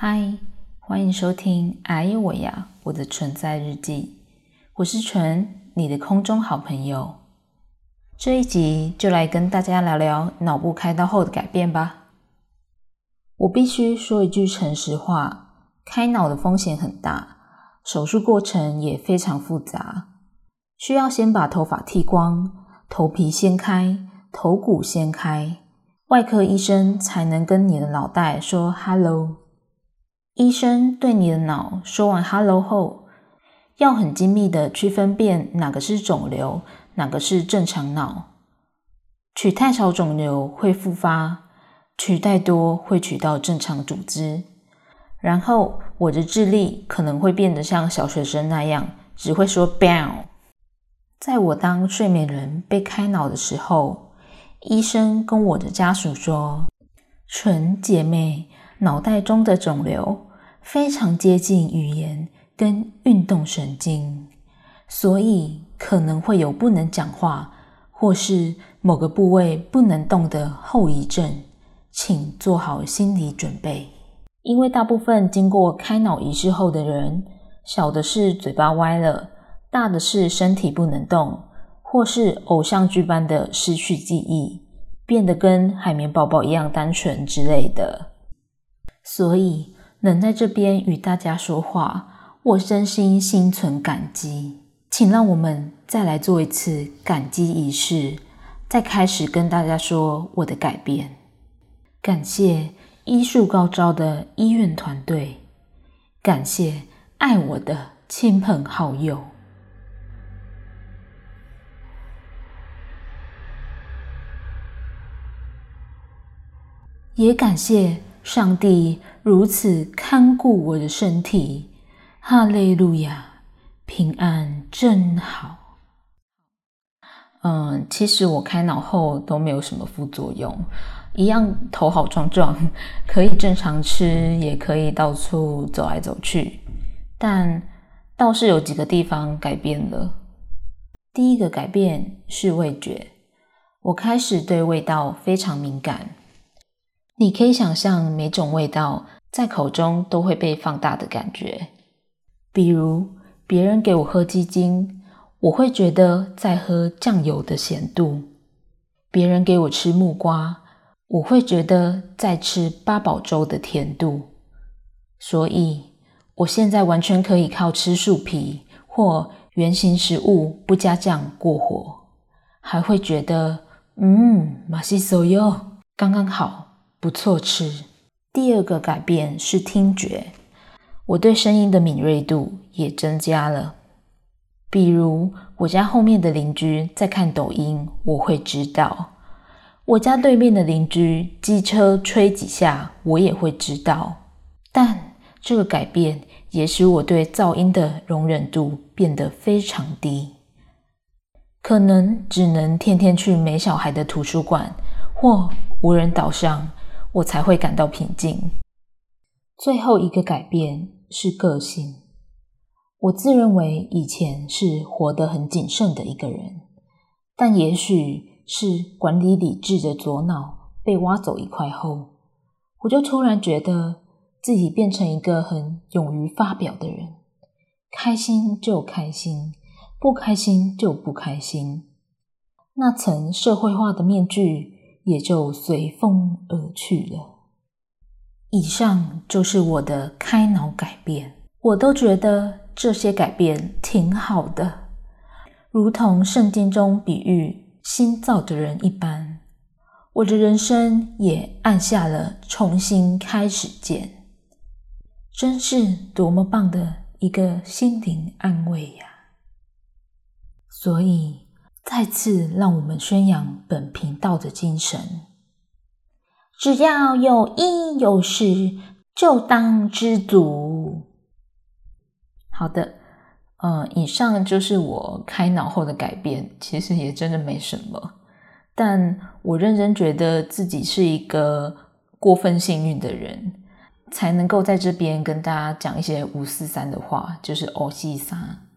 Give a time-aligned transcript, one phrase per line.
[0.00, 0.32] 嗨，
[0.78, 4.14] 欢迎收听《哎我呀》我的存在日记，
[4.74, 7.16] 我是纯，你的空中好朋友。
[8.16, 12.10] 这一集就来跟大家聊聊脑部开刀后的改变吧。
[13.38, 15.48] 我必须说一句诚实话，
[15.84, 17.38] 开脑的风险很大，
[17.84, 20.10] 手术过程也非常复杂，
[20.76, 22.52] 需要先把头发剃光，
[22.88, 23.98] 头皮掀开，
[24.30, 25.56] 头骨掀开，
[26.10, 29.47] 外科医生才能跟你的脑袋说 “hello”。
[30.38, 33.08] 医生对你的脑说完 “hello” 后，
[33.78, 36.62] 要很精密的去分辨哪个是肿瘤，
[36.94, 38.34] 哪个是正常脑。
[39.34, 41.48] 取太少肿瘤会复发，
[41.96, 44.44] 取太多会取到正常组织。
[45.20, 50.26] 然后我的智力可能会变得像小学生那样，只会说 “bang”。
[51.18, 54.12] 在我当睡美人被开脑的时候，
[54.60, 56.66] 医生跟我的家属说
[57.26, 60.26] ：“纯姐妹，脑袋中的肿瘤。”
[60.68, 64.28] 非常接近语言跟运动神经，
[64.86, 67.50] 所以可能会有不能讲话
[67.90, 71.42] 或是某个部位不能动的后遗症，
[71.90, 73.88] 请做好心理准备。
[74.42, 77.24] 因为大部分经过开脑仪式后的人，
[77.64, 79.30] 小的是嘴巴歪了，
[79.70, 81.44] 大的是身体不能动，
[81.80, 84.60] 或是偶像剧般的失去记忆，
[85.06, 88.10] 变得跟海绵宝宝一样单纯之类的，
[89.02, 89.77] 所以。
[90.00, 94.60] 能在这边与大家说话，我真心心存感激。
[94.88, 98.16] 请让我们再来做一次感激仪式，
[98.68, 101.16] 再开始跟大家说我的改变。
[102.00, 102.70] 感谢
[103.04, 105.38] 医术高招的医院团队，
[106.22, 106.82] 感谢
[107.18, 109.24] 爱我的亲朋好友，
[117.16, 118.00] 也感谢。
[118.24, 121.68] 上帝如此看顾我的身体，
[122.18, 123.42] 哈利路亚，
[123.84, 125.76] 平安真好。
[127.42, 130.58] 嗯，其实我开脑后都没有什么副作用，
[131.14, 132.56] 一样头好壮壮，
[133.06, 136.60] 可以正常吃，也可以到处走来走去。
[137.18, 137.62] 但
[138.16, 140.14] 倒是有几个地方改变了。
[141.12, 143.08] 第一个改变是味觉，
[143.82, 146.14] 我开始对味道非常敏感。
[147.20, 151.68] 你可以想象每种味道在口中都会被放大的感觉，
[152.52, 153.06] 比如
[153.46, 155.02] 别人给我喝鸡精，
[155.40, 158.22] 我会觉得在喝酱油的咸度；
[159.10, 160.62] 别人给我吃木瓜，
[161.08, 164.22] 我会觉得在吃八宝粥的甜度。
[165.18, 165.84] 所以，
[166.34, 171.94] 我现在完全可以靠吃树皮或圆形食物不加酱过活，
[172.60, 173.58] 还会觉得
[173.96, 176.66] 嗯，马西手哟，刚刚好。
[177.00, 177.84] 不错吃。
[178.40, 180.26] 第二个改变是听觉，
[181.06, 183.74] 我对声音的敏锐度也增加了。
[184.70, 189.10] 比如我家后面的邻居在看抖音，我会知道；
[189.84, 194.14] 我家对面的邻居机车吹几下，我也会知道。
[194.70, 196.20] 但这个改变
[196.52, 200.28] 也使我对噪音的容忍度变得非常低，
[201.60, 204.72] 可能只能天天去没小孩的图书馆
[205.12, 205.50] 或
[205.80, 206.70] 无人岛上。
[207.12, 208.50] 我才会感到平静。
[209.56, 212.02] 最后一个改变是个性。
[213.00, 216.60] 我自认为以前是活得很谨慎的一个人，
[217.36, 218.66] 但也许是
[218.98, 222.16] 管理理智的左脑被挖走一块后，
[222.80, 224.02] 我就突然觉得
[224.42, 227.14] 自己变成一个很勇于发表的人，
[227.90, 229.54] 开心就开心，
[229.98, 231.88] 不开心就不开心。
[232.74, 234.77] 那层社会化的面具。
[235.08, 237.38] 也就随风而去了。
[238.50, 244.90] 以上就是我的开脑改变，我都觉得这些改变挺好的，
[245.70, 249.38] 如同圣经中比喻新造的人一般，
[250.12, 254.26] 我的人生也按下了重新开始键，
[255.32, 259.06] 真是多么棒的一个心灵安慰呀！
[260.68, 261.47] 所以。
[261.90, 265.00] 再次让我们宣扬本频道的精神：
[266.60, 268.78] 只要有衣有食，
[269.14, 271.06] 就当知足。
[272.50, 272.92] 好的，
[273.62, 278.16] 嗯，以上就是我开脑后的改变，其实也真的没什么。
[278.74, 281.74] 但我认真觉得自己是一个
[282.18, 283.54] 过分幸运的人，
[284.10, 288.67] 才能够在这边跟大家讲一些五四三的话，就是欧西三。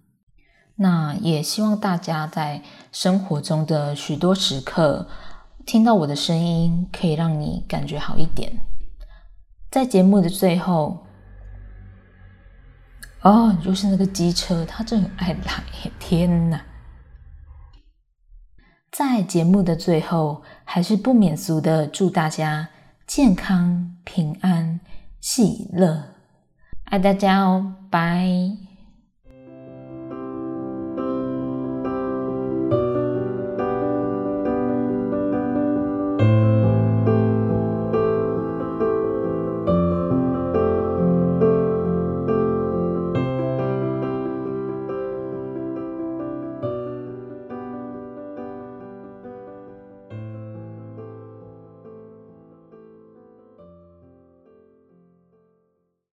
[0.81, 5.07] 那也希望大家在生活中的许多时刻，
[5.63, 8.51] 听到我的声音，可以让你感觉好一点。
[9.69, 11.05] 在节目的最后，
[13.21, 15.63] 哦，就是那个机车，他真很爱来，
[15.99, 16.59] 天哪！
[18.91, 22.69] 在节目的最后，还是不免俗的祝大家
[23.05, 24.79] 健康、平安、
[25.19, 26.15] 喜乐，
[26.85, 28.70] 爱大家哦，拜。